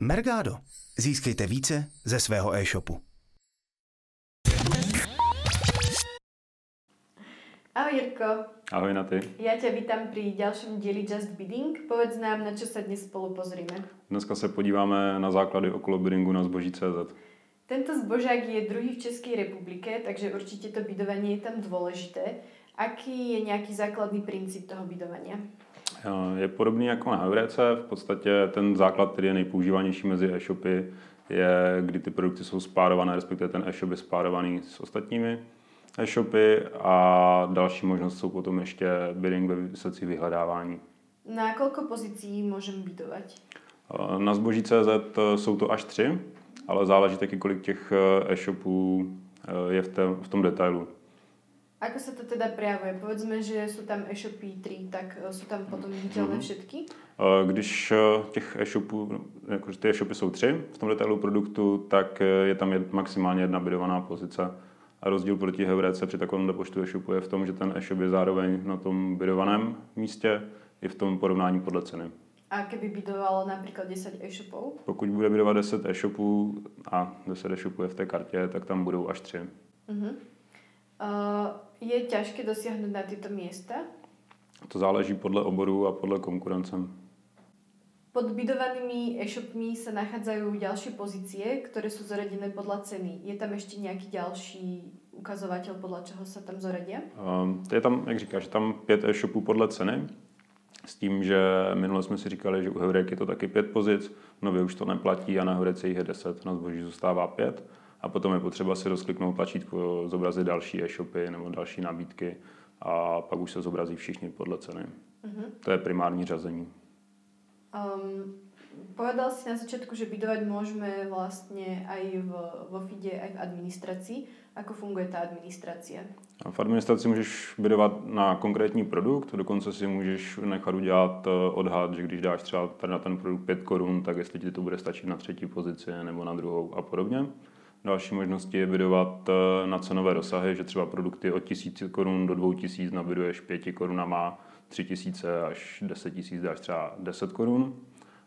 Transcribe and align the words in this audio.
Mergado. 0.00 0.58
Získejte 0.98 1.46
více 1.46 1.90
ze 2.04 2.20
svého 2.20 2.54
e-shopu. 2.54 3.00
Ahoj 7.74 7.92
Jirko, 7.94 8.44
Ahoj 8.72 8.94
na 8.94 9.04
ty. 9.04 9.20
ja 9.36 9.52
ťa 9.60 9.68
vítam 9.76 10.08
pri 10.08 10.32
ďalšom 10.32 10.80
dieli 10.80 11.04
Just 11.04 11.36
Bidding. 11.36 11.84
Povedz 11.88 12.16
nám, 12.16 12.40
na 12.40 12.56
čo 12.56 12.64
sa 12.64 12.80
dnes 12.80 13.04
spolu 13.04 13.36
pozrieme. 13.36 13.84
Dneska 14.08 14.32
se 14.34 14.48
podíváme 14.48 15.20
na 15.20 15.30
základy 15.30 15.70
okolo 15.70 15.98
biddingu 16.00 16.32
na 16.32 16.40
zboží.cz. 16.44 17.12
Tento 17.66 17.92
zbožák 18.00 18.48
je 18.48 18.68
druhý 18.68 18.96
v 18.96 19.02
Českej 19.02 19.36
republike, 19.36 20.00
takže 20.04 20.32
určite 20.32 20.72
to 20.72 20.80
bidovanie 20.88 21.36
je 21.36 21.44
tam 21.44 21.60
dôležité. 21.60 22.40
Aký 22.80 23.36
je 23.36 23.44
nejaký 23.44 23.72
základný 23.76 24.24
princíp 24.24 24.68
toho 24.68 24.84
bidovania? 24.88 25.36
Eh, 26.06 26.40
Je 26.40 26.48
podobný 26.48 26.86
jako 26.86 27.10
na 27.10 27.16
Heurece, 27.16 27.62
v 27.74 27.86
podstatě 27.88 28.30
ten 28.50 28.76
základ, 28.76 29.12
který 29.12 29.28
je 29.28 29.34
nejpoužívanější 29.34 30.06
mezi 30.06 30.32
e-shopy, 30.34 30.92
je, 31.30 31.48
kdy 31.80 31.98
ty 31.98 32.10
produkty 32.10 32.44
jsou 32.44 32.60
spárované, 32.60 33.14
respektive 33.14 33.48
ten 33.48 33.64
e-shop 33.66 33.90
je 33.90 33.96
spárovaný 33.96 34.60
s 34.62 34.80
ostatními 34.80 35.38
e-shopy 35.98 36.62
a 36.80 37.48
další 37.52 37.86
možnost 37.86 38.18
jsou 38.18 38.28
potom 38.30 38.58
ještě 38.58 38.86
bidding 39.14 39.48
ve 39.50 39.56
výsledcích 39.56 40.08
vyhledávání. 40.08 40.80
Na 41.26 41.58
koľko 41.58 41.90
pozícií 41.90 42.46
môžem 42.46 42.86
bidovať? 42.86 43.34
Eh, 43.90 44.18
Na 44.22 44.30
zboží.cz 44.34 45.18
jsou 45.36 45.56
to 45.56 45.72
až 45.72 45.84
tři, 45.84 46.18
ale 46.68 46.86
záleží 46.86 47.16
taky, 47.18 47.36
kolik 47.36 47.60
těch 47.62 47.92
eh, 47.92 48.32
e-shopů 48.32 49.06
eh, 49.48 49.74
je 49.74 49.82
v, 49.82 49.88
té, 49.88 50.02
v 50.22 50.28
tom 50.28 50.42
detailu. 50.42 50.88
Ako 51.86 51.98
sa 52.02 52.12
to 52.18 52.26
teda 52.26 52.50
prejavuje? 52.50 52.98
Povedzme, 52.98 53.38
že 53.42 53.62
sú 53.70 53.86
tam 53.86 54.10
e-shopy 54.10 54.58
3, 54.58 54.90
tak 54.90 55.06
e, 55.22 55.30
sú 55.30 55.46
tam 55.46 55.70
potom 55.70 55.86
viditeľné 55.94 56.42
všetky? 56.42 56.78
Eh, 57.18 57.46
Když 57.46 57.92
eh, 57.92 58.22
těch 58.30 58.56
e-shopů, 58.56 59.24
jakože 59.48 59.78
ty 59.78 59.88
e-shopy 59.88 60.14
jsou 60.14 60.30
tři 60.30 60.64
v 60.72 60.78
tom 60.78 60.88
detailu 60.88 61.16
produktu, 61.16 61.86
tak 61.90 62.22
je 62.44 62.54
tam 62.54 62.74
maximálně 62.90 63.42
jedna 63.42 63.60
bidovaná 63.60 64.00
pozice. 64.00 64.50
A 65.02 65.10
rozdíl 65.10 65.36
proti 65.36 65.64
Heurece 65.64 66.06
při 66.06 66.18
takovém 66.18 66.52
počtu 66.52 66.82
e-shopu 66.82 67.12
je 67.12 67.20
v 67.20 67.28
tom, 67.28 67.46
že 67.46 67.52
ten 67.52 67.72
e-shop 67.76 68.00
je 68.00 68.08
zároveň 68.08 68.60
na 68.64 68.76
tom 68.76 69.16
bidovaném 69.16 69.76
místě 69.96 70.42
i 70.82 70.88
v 70.88 70.94
tom 70.94 71.18
porovnání 71.18 71.60
podle 71.60 71.82
ceny. 71.82 72.10
A 72.50 72.62
keby 72.62 72.88
bidovalo 72.88 73.48
napríklad 73.48 73.88
10 73.88 74.18
e-shopov? 74.20 74.72
Pokud 74.84 75.08
bude 75.08 75.30
bidovat 75.30 75.52
10 75.52 75.86
e-shopů 75.86 76.54
a 76.90 77.16
10 77.26 77.52
e-shopů 77.52 77.82
je 77.82 77.88
v 77.88 77.94
té 77.94 78.06
kartě, 78.06 78.48
tak 78.48 78.64
tam 78.64 78.84
budou 78.84 79.08
až 79.08 79.20
tři. 79.20 79.40
Uh-huh. 79.88 80.14
Uh, 80.96 81.52
je 81.80 82.08
ťažké 82.08 82.40
dosiahnuť 82.40 82.90
na 82.92 83.04
tieto 83.04 83.28
miesta? 83.28 83.84
To 84.68 84.78
záleží 84.78 85.14
podle 85.14 85.44
oboru 85.44 85.86
a 85.86 85.92
podle 85.92 86.18
konkurence. 86.18 86.72
Pod 88.16 88.32
bidovanými 88.32 89.20
e-shopmi 89.20 89.76
sa 89.76 89.92
nachádzajú 89.92 90.56
ďalšie 90.56 90.96
pozície, 90.96 91.60
ktoré 91.68 91.92
sú 91.92 92.00
zaradené 92.08 92.48
podľa 92.48 92.88
ceny. 92.88 93.28
Je 93.28 93.36
tam 93.36 93.52
ešte 93.52 93.76
nejaký 93.76 94.08
ďalší 94.08 94.88
ukazovateľ, 95.12 95.76
podľa 95.76 96.00
čoho 96.08 96.24
sa 96.24 96.40
tam 96.40 96.56
zoradia? 96.56 97.04
Um, 97.20 97.60
je 97.68 97.80
tam, 97.80 98.08
jak 98.08 98.18
říkáš, 98.18 98.48
tam 98.48 98.80
pět 98.86 99.04
e-shopů 99.04 99.40
podle 99.40 99.68
ceny, 99.68 100.08
s 100.86 100.94
tím, 100.94 101.24
že 101.24 101.38
minule 101.74 102.02
jsme 102.02 102.18
si 102.18 102.28
říkali, 102.28 102.64
že 102.64 102.70
u 102.70 102.78
Heurek 102.78 103.10
je 103.10 103.16
to 103.16 103.26
taky 103.26 103.48
pět 103.48 103.70
pozic, 103.72 104.12
nově 104.42 104.62
už 104.62 104.74
to 104.74 104.84
neplatí 104.84 105.38
a 105.38 105.44
na 105.44 105.60
jich 105.84 105.96
je 105.96 106.04
deset, 106.04 106.44
na 106.44 106.54
zboží 106.54 106.80
zůstává 106.80 107.26
pět 107.26 107.64
a 108.00 108.08
potom 108.08 108.34
je 108.34 108.40
potřeba 108.40 108.74
si 108.74 108.88
rozkliknout 108.88 109.36
tlačítko, 109.36 110.04
zobrazit 110.06 110.46
další 110.46 110.82
e-shopy 110.82 111.30
nebo 111.30 111.48
další 111.48 111.80
nabídky 111.80 112.36
a 112.80 113.20
pak 113.20 113.38
už 113.38 113.52
se 113.52 113.62
zobrazí 113.62 113.96
všichni 113.96 114.30
podle 114.30 114.58
ceny. 114.58 114.80
Uh-huh. 114.80 115.44
To 115.64 115.70
je 115.70 115.78
primární 115.78 116.24
řazení. 116.24 116.68
Um, 117.76 118.34
povedal 118.96 119.30
si 119.30 119.48
na 119.48 119.56
začiatku, 119.56 119.92
že 119.92 120.08
bidovať 120.08 120.48
môžeme 120.48 121.08
vlastne 121.08 121.84
aj 121.88 122.02
v, 122.24 122.30
vo 122.72 122.80
FIDE, 122.88 123.12
aj 123.12 123.30
v 123.36 123.40
administrácii. 123.40 124.18
Ako 124.56 124.72
funguje 124.72 125.12
tá 125.12 125.20
administrácia? 125.20 126.00
A 126.44 126.50
V 126.50 126.60
administraci 126.60 127.08
můžeš 127.08 127.54
bydovat 127.58 128.06
na 128.06 128.36
konkrétní 128.36 128.84
produkt, 128.84 129.34
dokonce 129.34 129.72
si 129.72 129.86
můžeš 129.86 130.40
nechat 130.44 130.74
udělat 130.74 131.26
eh, 131.26 131.30
odhad, 131.30 131.94
že 131.94 132.02
když 132.02 132.20
dáš 132.20 132.42
třeba 132.42 132.68
tady 132.68 132.90
na 132.90 132.98
ten 132.98 133.16
produkt 133.16 133.44
5 133.44 133.62
korun, 133.62 134.02
tak 134.02 134.16
jestli 134.16 134.38
ti 134.38 134.50
to 134.52 134.62
bude 134.62 134.78
stačit 134.78 135.06
na 135.06 135.16
třetí 135.16 135.46
pozici 135.46 135.90
nebo 136.02 136.24
na 136.24 136.34
druhou 136.34 136.74
a 136.74 136.82
podobně. 136.82 137.26
Další 137.86 138.14
možností 138.14 138.56
je 138.56 138.66
bydovat 138.66 139.28
eh, 139.28 139.66
na 139.66 139.78
cenové 139.78 140.14
rozsahy, 140.14 140.56
že 140.56 140.64
třeba 140.64 140.86
produkty 140.86 141.32
od 141.32 141.44
1000 141.44 141.82
korun 141.90 142.26
do 142.26 142.34
2000 142.34 142.94
nabyduješ 142.94 143.40
5 143.40 143.72
korunama, 143.72 144.38
3000 144.68 145.42
až 145.42 145.82
10 145.86 146.14
000 146.32 146.42
dáš 146.42 146.60
třeba 146.60 146.94
10 146.98 147.32
korun. 147.32 147.76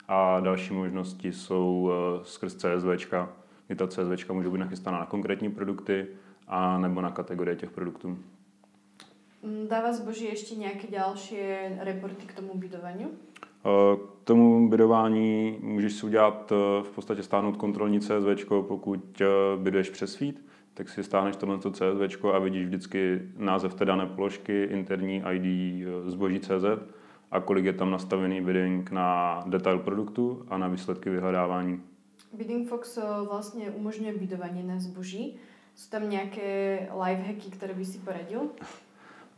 A 0.07 0.39
další 0.39 0.73
možnosti 0.73 1.33
jsou 1.33 1.91
eh, 1.91 2.19
skrz 2.23 2.55
CSVčka, 2.55 3.33
kdy 3.67 3.75
ta 3.75 3.87
CSVčka 3.87 4.33
může 4.33 4.49
být 4.49 4.57
nachystaná 4.57 4.99
na 4.99 5.05
konkrétní 5.05 5.51
produkty 5.51 6.07
a 6.47 6.77
nebo 6.77 7.01
na 7.01 7.11
kategorie 7.11 7.55
těch 7.55 7.71
produktů. 7.71 8.17
Mm, 9.43 9.67
Dáva 9.67 9.91
zboží 9.95 10.27
ešte 10.27 10.59
nejaké 10.59 10.91
ďalšie 10.91 11.79
reporty 11.83 12.27
k 12.27 12.35
tomu 12.35 12.59
bidovaniu? 12.59 13.11
Eh, 13.65 13.97
K 13.97 14.23
tomu 14.23 14.69
bydování 14.69 15.57
můžeš 15.61 15.93
si 15.93 16.05
udělat 16.05 16.51
eh, 16.51 16.83
v 16.83 16.89
podstatě 16.89 17.23
stáhnout 17.23 17.57
kontrolní 17.57 17.99
CSV, 17.99 18.45
pokud 18.67 19.21
eh, 19.21 19.25
byduješ 19.57 19.89
přes 19.89 20.15
feed, 20.15 20.35
tak 20.73 20.89
si 20.89 21.03
stáhneš 21.03 21.35
tohle 21.35 21.59
CSV 21.59 22.25
a 22.33 22.39
vidíš 22.39 22.65
vždycky 22.65 23.21
název 23.37 23.73
té 23.73 23.85
dané 23.85 24.05
položky, 24.05 24.63
interní 24.63 25.23
ID 25.33 25.87
zboží 26.07 26.39
CZ 26.39 26.65
a 27.31 27.39
kolik 27.39 27.65
je 27.65 27.73
tam 27.73 27.91
nastavený 27.91 28.41
bidding 28.41 28.91
na 28.91 29.39
detail 29.47 29.79
produktu 29.79 30.45
a 30.47 30.57
na 30.57 30.67
výsledky 30.67 31.09
vyhledávání. 31.09 31.81
Bidding 32.33 32.69
Fox 32.69 32.97
vlastne 33.25 33.73
umožňuje 33.73 34.13
bidovanie 34.13 34.61
na 34.61 34.77
zboží. 34.77 35.41
Sú 35.73 35.89
tam 35.89 36.05
nejaké 36.05 36.85
live 36.93 37.23
hacky, 37.25 37.49
ktoré 37.49 37.73
by 37.73 37.85
si 37.85 37.97
poradil? 38.05 38.53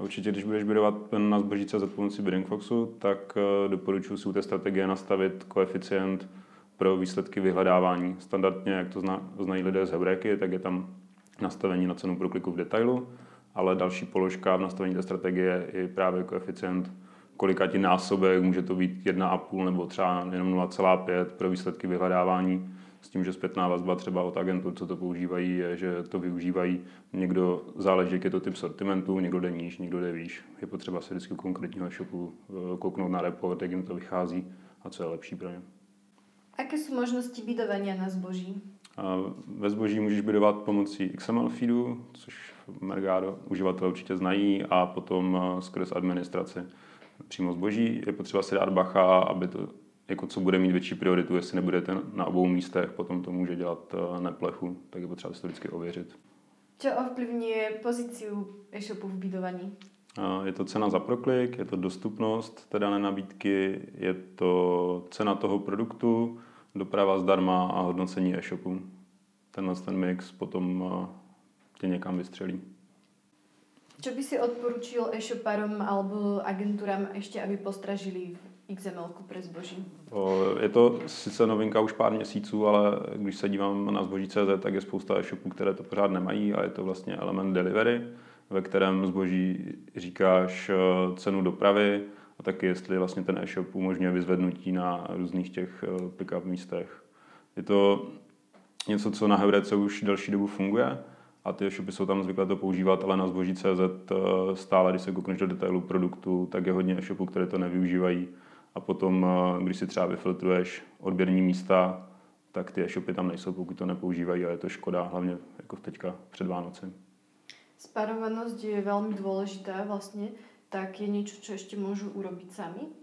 Určitě, 0.02 0.32
když 0.32 0.44
budeš 0.44 0.64
bydovat 0.64 0.96
na 1.18 1.40
zboží 1.40 1.66
CZ 1.66 1.84
pomocí 1.96 2.22
Bidding 2.22 2.48
Foxu, 2.48 2.96
tak 3.00 3.38
eh, 3.38 3.70
doporučuji 3.70 4.18
si 4.18 4.30
u 4.30 4.34
té 4.34 4.42
strategie 4.42 4.88
nastavit 4.88 5.44
koeficient 5.44 6.30
pro 6.78 6.98
výsledky 6.98 7.40
vyhledávání. 7.40 8.16
Standardně, 8.20 8.72
jak 8.72 8.90
to 8.90 9.00
zna, 9.00 9.22
znají 9.40 9.64
lidé 9.64 9.86
z 9.86 9.92
Heuréky, 9.92 10.38
tak 10.38 10.52
je 10.52 10.60
tam 10.60 10.88
nastavení 11.42 11.88
na 11.88 11.94
cenu 11.94 12.16
pro 12.16 12.30
kliku 12.30 12.52
v 12.52 12.56
detailu, 12.56 13.08
ale 13.56 13.76
další 13.76 14.06
položka 14.06 14.56
v 14.56 14.62
nastavení 14.62 14.96
té 14.96 15.02
strategie 15.02 15.68
je 15.74 15.88
právě 15.88 16.24
koeficient 16.24 16.92
kolikátí 17.38 17.78
násobek, 17.78 18.44
může 18.44 18.62
to 18.62 18.76
být 18.76 19.06
1,5 19.06 19.66
nebo 19.66 19.86
třeba 19.86 20.28
jenom 20.32 20.54
0,5 20.54 21.26
pro 21.26 21.50
výsledky 21.50 21.88
vyhledávání. 21.88 22.70
S 23.02 23.10
tím, 23.10 23.24
že 23.24 23.34
zpětná 23.34 23.68
vazba 23.68 23.96
třeba 23.96 24.24
od 24.24 24.38
agentů, 24.38 24.72
co 24.72 24.88
to 24.88 24.96
používají, 24.96 25.58
je, 25.58 25.78
že 25.78 26.04
to 26.04 26.20
využívají. 26.20 26.82
Někdo 27.14 27.62
záleží, 27.76 28.14
jak 28.14 28.24
je 28.24 28.30
to 28.30 28.40
typ 28.40 28.56
sortimentu, 28.56 29.20
někdo 29.20 29.40
jde 29.40 29.52
níž, 29.52 29.78
někdo 29.78 30.00
jde 30.00 30.12
výš. 30.12 30.44
Je 30.62 30.68
potřeba 30.68 31.02
se 31.02 31.14
vždycky 31.14 31.34
u 31.34 31.38
konkrétního 31.38 31.88
e-shopu 31.88 32.34
eh, 32.50 32.78
kouknout 32.78 33.12
na 33.12 33.22
report, 33.22 33.62
jak 33.62 33.72
jim 33.72 33.84
to 33.84 33.96
vychází 33.96 34.48
a 34.82 34.90
co 34.90 35.04
je 35.04 35.10
lepší 35.10 35.36
pro 35.36 35.50
ně. 35.50 35.62
Aké 36.58 36.78
sú 36.78 36.94
možnosti 36.94 37.42
bidovania 37.42 37.96
na 37.96 38.10
zboží? 38.10 38.62
A 38.98 39.18
Ve 39.48 39.70
zboží 39.70 40.00
můžeš 40.00 40.22
bydovat 40.22 40.56
pomocí 40.56 41.10
XML 41.10 41.50
feedu, 41.50 42.06
což 42.14 42.54
Mergado 42.82 43.40
uživatelé 43.50 43.90
určitě 43.90 44.18
znají, 44.18 44.64
a 44.70 44.86
potom 44.86 45.38
eh, 45.42 45.62
skrz 45.62 45.92
administraci 45.92 46.60
přímo 47.28 47.54
zboží. 47.54 48.04
Je 48.06 48.14
potřeba 48.14 48.44
si 48.44 48.56
dát 48.56 48.70
bacha, 48.70 49.20
aby 49.20 49.48
to, 49.48 49.68
jako 50.12 50.28
co 50.28 50.40
bude 50.40 50.60
mít 50.60 50.72
větší 50.72 50.96
prioritu, 50.96 51.36
jestli 51.36 51.56
nebudete 51.56 51.98
na 52.14 52.26
obou 52.26 52.46
místech, 52.46 52.92
potom 52.92 53.24
to 53.24 53.32
může 53.32 53.56
dělat 53.56 53.96
eh, 53.96 54.22
neplechu, 54.22 54.78
tak 54.90 55.02
je 55.02 55.08
potřeba 55.08 55.34
si 55.34 55.42
to 55.42 55.48
vždycky 55.48 55.70
ověřit. 55.70 56.18
Čo 56.78 56.90
ovplyvňuje 56.98 57.72
pozíciu 57.82 58.66
e-shopu 58.72 59.08
v 59.08 59.14
bidovaní? 59.14 59.78
A 60.18 60.46
Je 60.46 60.54
to 60.54 60.66
cena 60.66 60.90
za 60.90 61.00
proklik, 61.00 61.58
je 61.58 61.66
to 61.66 61.76
dostupnost 61.76 62.70
té 62.70 62.80
dané 62.80 63.00
nabídky, 63.00 63.82
je 63.98 64.14
to 64.14 65.08
cena 65.12 65.36
toho 65.36 65.60
produktu, 65.60 66.40
doprava 66.76 67.20
zdarma 67.20 67.68
a 67.68 67.82
hodnocení 67.82 68.36
e-shopu. 68.36 68.82
Tenhle 69.52 69.76
ten 69.76 69.98
mix 69.98 70.32
potom 70.32 70.84
eh, 70.92 71.08
tě 71.80 71.88
někam 71.88 72.18
vystřelí. 72.18 72.62
Čo 74.02 74.18
by 74.18 74.24
si 74.24 74.40
odporučil 74.40 75.14
e-shopárom 75.14 75.78
alebo 75.78 76.42
agentúram 76.42 77.14
ešte, 77.14 77.38
aby 77.38 77.58
postražili 77.62 78.34
v 78.34 78.51
xml 78.76 79.12
pre 79.28 79.42
zboží? 79.42 79.86
Je 80.62 80.70
to 80.70 81.00
sice 81.06 81.48
novinka 81.48 81.80
už 81.80 81.92
pár 81.92 82.14
měsíců, 82.14 82.68
ale 82.68 83.00
když 83.16 83.36
se 83.36 83.50
dívám 83.50 83.94
na 83.94 84.04
zboží.cz, 84.04 84.60
tak 84.60 84.74
je 84.74 84.82
spousta 84.82 85.18
e-shopů, 85.18 85.50
které 85.50 85.74
to 85.74 85.84
pořád 85.84 86.12
nemají 86.12 86.54
a 86.54 86.64
je 86.64 86.70
to 86.70 86.84
vlastně 86.84 87.16
element 87.16 87.54
delivery, 87.54 88.02
ve 88.50 88.62
kterém 88.62 89.06
zboží 89.06 89.66
říkáš 89.96 90.70
eh, 90.70 90.76
cenu 91.16 91.42
dopravy 91.42 92.04
a 92.40 92.44
taky 92.44 92.66
jestli 92.66 92.98
vlastně 92.98 93.24
ten 93.24 93.38
e-shop 93.38 93.76
umožňuje 93.76 94.12
vyzvednutí 94.12 94.72
na 94.72 95.08
různých 95.10 95.50
těch 95.50 95.84
eh, 95.84 96.10
pick-up 96.10 96.46
místech. 96.46 97.04
Je 97.56 97.64
to 97.64 98.10
něco, 98.88 99.12
co 99.12 99.28
na 99.28 99.36
Heurece 99.36 99.76
už 99.76 100.02
delší 100.02 100.32
dobu 100.32 100.48
funguje 100.48 100.98
a 101.46 101.54
ty 101.54 101.66
e-shopy 101.66 101.92
jsou 101.92 102.06
tam 102.06 102.24
zvyklé 102.24 102.46
to 102.46 102.56
používat, 102.56 103.04
ale 103.04 103.18
na 103.18 103.28
zboží.cz 103.28 103.66
eh, 103.66 104.16
stále, 104.56 104.92
když 104.92 105.02
se 105.02 105.12
koukneš 105.12 105.40
do 105.40 105.48
detailu 105.48 105.82
produktu, 105.82 106.48
tak 106.52 106.66
je 106.66 106.74
hodně 106.74 106.98
e-shopů, 106.98 107.26
které 107.26 107.48
to 107.48 107.58
nevyužívají 107.58 108.28
a 108.76 108.80
potom, 108.80 109.26
eh, 109.26 109.64
když 109.64 109.78
si 109.78 109.88
třeba 109.88 110.06
vyfiltruješ 110.06 110.84
odběrní 111.00 111.42
místa 111.42 112.08
tak 112.52 112.72
ty 112.72 112.84
e-shopy 112.84 113.14
tam 113.14 113.28
nejsou, 113.28 113.54
pokud 113.54 113.78
to 113.78 113.86
nepoužívají 113.86 114.46
a 114.46 114.50
je 114.50 114.58
to 114.58 114.70
škoda, 114.70 115.04
hlavně 115.04 115.38
jako 115.58 115.76
teďka 115.76 116.16
před 116.32 116.48
Vánoci. 116.48 116.86
Spárovanosť 117.82 118.62
je 118.62 118.78
veľmi 118.78 119.18
dôležitá 119.18 119.82
vlastne, 119.90 120.38
tak 120.70 121.02
je 121.02 121.10
niečo, 121.10 121.42
čo 121.42 121.58
ešte 121.58 121.74
môžu 121.74 122.14
urobiť 122.14 122.54
sami? 122.54 122.94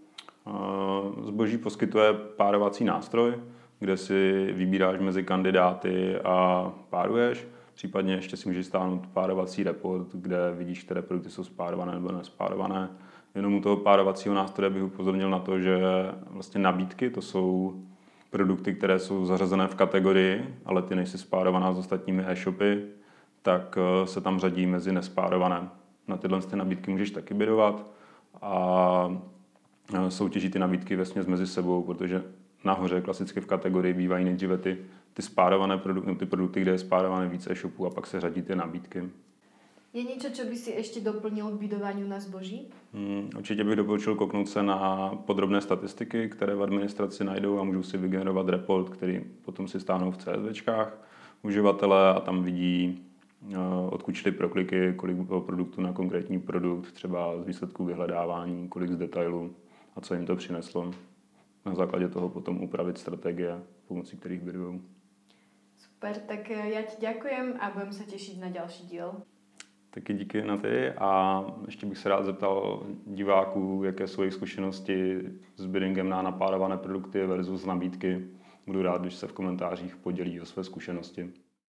Zboží 1.26 1.58
poskytuje 1.58 2.38
párovací 2.38 2.86
nástroj, 2.86 3.42
kde 3.82 3.96
si 3.98 4.52
vybíráš 4.54 5.02
mezi 5.02 5.26
kandidáty 5.26 6.14
a 6.22 6.70
páruješ. 6.90 7.46
Případně 7.74 8.14
ještě 8.14 8.36
si 8.36 8.48
můžeš 8.48 8.66
stáhnout 8.66 9.06
párovací 9.06 9.62
report, 9.62 10.14
kde 10.14 10.54
vidíš, 10.54 10.84
které 10.84 11.02
produkty 11.02 11.30
jsou 11.30 11.44
spárované 11.44 11.92
nebo 11.92 12.12
nespárované. 12.12 12.88
Jenom 13.34 13.54
u 13.54 13.60
toho 13.60 13.76
párovacího 13.76 14.34
nástroje 14.34 14.70
bych 14.70 14.82
upozornil 14.82 15.30
na 15.30 15.38
to, 15.38 15.60
že 15.60 15.78
vlastně 16.30 16.60
nabídky, 16.60 17.10
to 17.10 17.22
jsou 17.22 17.74
produkty, 18.30 18.74
které 18.74 18.98
jsou 18.98 19.26
zařazené 19.26 19.68
v 19.68 19.74
kategorii, 19.74 20.54
ale 20.64 20.82
ty 20.82 20.94
nejsi 20.96 21.18
spárovaná 21.18 21.72
s 21.72 21.78
ostatními 21.78 22.24
e-shopy, 22.26 22.82
tak 23.42 23.78
eh, 23.78 24.06
se 24.06 24.20
tam 24.20 24.40
řadí 24.40 24.66
mezi 24.66 24.92
nespárované. 24.92 25.68
Na 26.08 26.16
tyhle 26.16 26.40
ty 26.40 26.56
nabídky 26.56 26.90
můžeš 26.90 27.10
taky 27.10 27.34
bydovat 27.34 27.90
a 28.42 29.20
eh, 29.94 30.10
soutěží 30.10 30.50
ty 30.50 30.58
nabídky 30.58 30.96
ve 30.96 31.04
mezi 31.26 31.46
sebou, 31.46 31.82
protože 31.82 32.22
nahoře 32.64 33.00
klasicky 33.00 33.40
v 33.40 33.46
kategorii 33.46 33.94
bývají 33.94 34.24
nejdříve 34.24 34.58
ty, 34.58 34.78
ty 35.14 35.22
spárované 35.22 35.78
produkty, 35.78 36.14
ty 36.14 36.26
produkty, 36.26 36.60
kde 36.60 36.72
je 36.72 36.78
spárované 36.78 37.28
více 37.28 37.52
e-shopů 37.52 37.86
a 37.86 37.90
pak 37.90 38.06
se 38.06 38.20
řadí 38.20 38.42
ty 38.42 38.56
nabídky. 38.56 39.08
Je 39.92 40.02
něco, 40.02 40.30
co 40.30 40.44
by 40.44 40.56
si 40.56 40.70
ještě 40.70 41.00
doplnil 41.00 41.50
k 41.50 41.60
bydování 41.60 42.08
na 42.08 42.20
zboží? 42.20 42.70
Hmm, 42.92 43.30
určitě 43.36 43.64
bych 43.64 43.76
doporučil 43.76 44.14
koknout 44.14 44.48
se 44.48 44.62
na 44.62 45.08
podrobné 45.26 45.60
statistiky, 45.60 46.28
které 46.28 46.54
v 46.54 46.62
administraci 46.62 47.24
najdou 47.24 47.58
a 47.58 47.64
můžou 47.64 47.82
si 47.82 47.98
vygenerovat 47.98 48.48
report, 48.48 48.88
který 48.88 49.20
potom 49.42 49.68
si 49.68 49.80
stáhnou 49.80 50.10
v 50.10 50.16
CSVčkách 50.16 51.08
uživatele 51.42 52.14
a 52.14 52.20
tam 52.20 52.42
vidí, 52.42 53.04
eh, 53.52 53.56
odkud 53.90 54.14
šly 54.14 54.32
prokliky, 54.32 54.94
kolik 54.96 55.16
bylo 55.16 55.40
produktů 55.40 55.80
na 55.80 55.92
konkrétní 55.92 56.40
produkt, 56.40 56.92
třeba 56.92 57.42
z 57.42 57.46
výsledků 57.46 57.84
vyhledávání, 57.84 58.68
kolik 58.68 58.90
z 58.90 58.96
detailů 58.96 59.54
a 59.96 60.00
co 60.00 60.14
jim 60.14 60.26
to 60.26 60.36
přineslo. 60.36 60.90
Na 61.66 61.74
základě 61.74 62.08
toho 62.08 62.28
potom 62.28 62.62
upravit 62.62 62.98
strategie, 62.98 63.62
pomocí 63.86 64.16
kterých 64.16 64.42
vyjdou. 64.42 64.80
Super, 65.76 66.16
tak 66.16 66.50
eh, 66.50 66.70
já 66.70 66.82
ti 66.82 66.96
děkujem 67.00 67.54
a 67.60 67.70
budem 67.70 67.92
se 67.92 68.04
těšit 68.04 68.40
na 68.40 68.48
další 68.48 68.86
díl. 68.86 69.12
Taky 69.90 70.14
díky 70.14 70.42
na 70.42 70.56
ty 70.56 70.90
a 70.90 71.44
ještě 71.66 71.86
bych 71.86 71.98
se 71.98 72.08
rád 72.08 72.24
zeptal 72.24 72.86
diváků, 73.06 73.82
jaké 73.84 74.06
jsou 74.06 74.22
jejich 74.22 74.34
zkušenosti 74.34 75.20
s 75.56 75.66
biddingem 75.66 76.08
na 76.08 76.22
napárované 76.22 76.76
produkty 76.76 77.26
versus 77.26 77.64
nabídky. 77.64 78.28
Budu 78.66 78.82
rád, 78.82 79.00
když 79.00 79.14
se 79.14 79.26
v 79.26 79.32
komentářích 79.32 79.96
podělí 79.96 80.40
o 80.40 80.46
své 80.46 80.64
zkušenosti. 80.64 81.32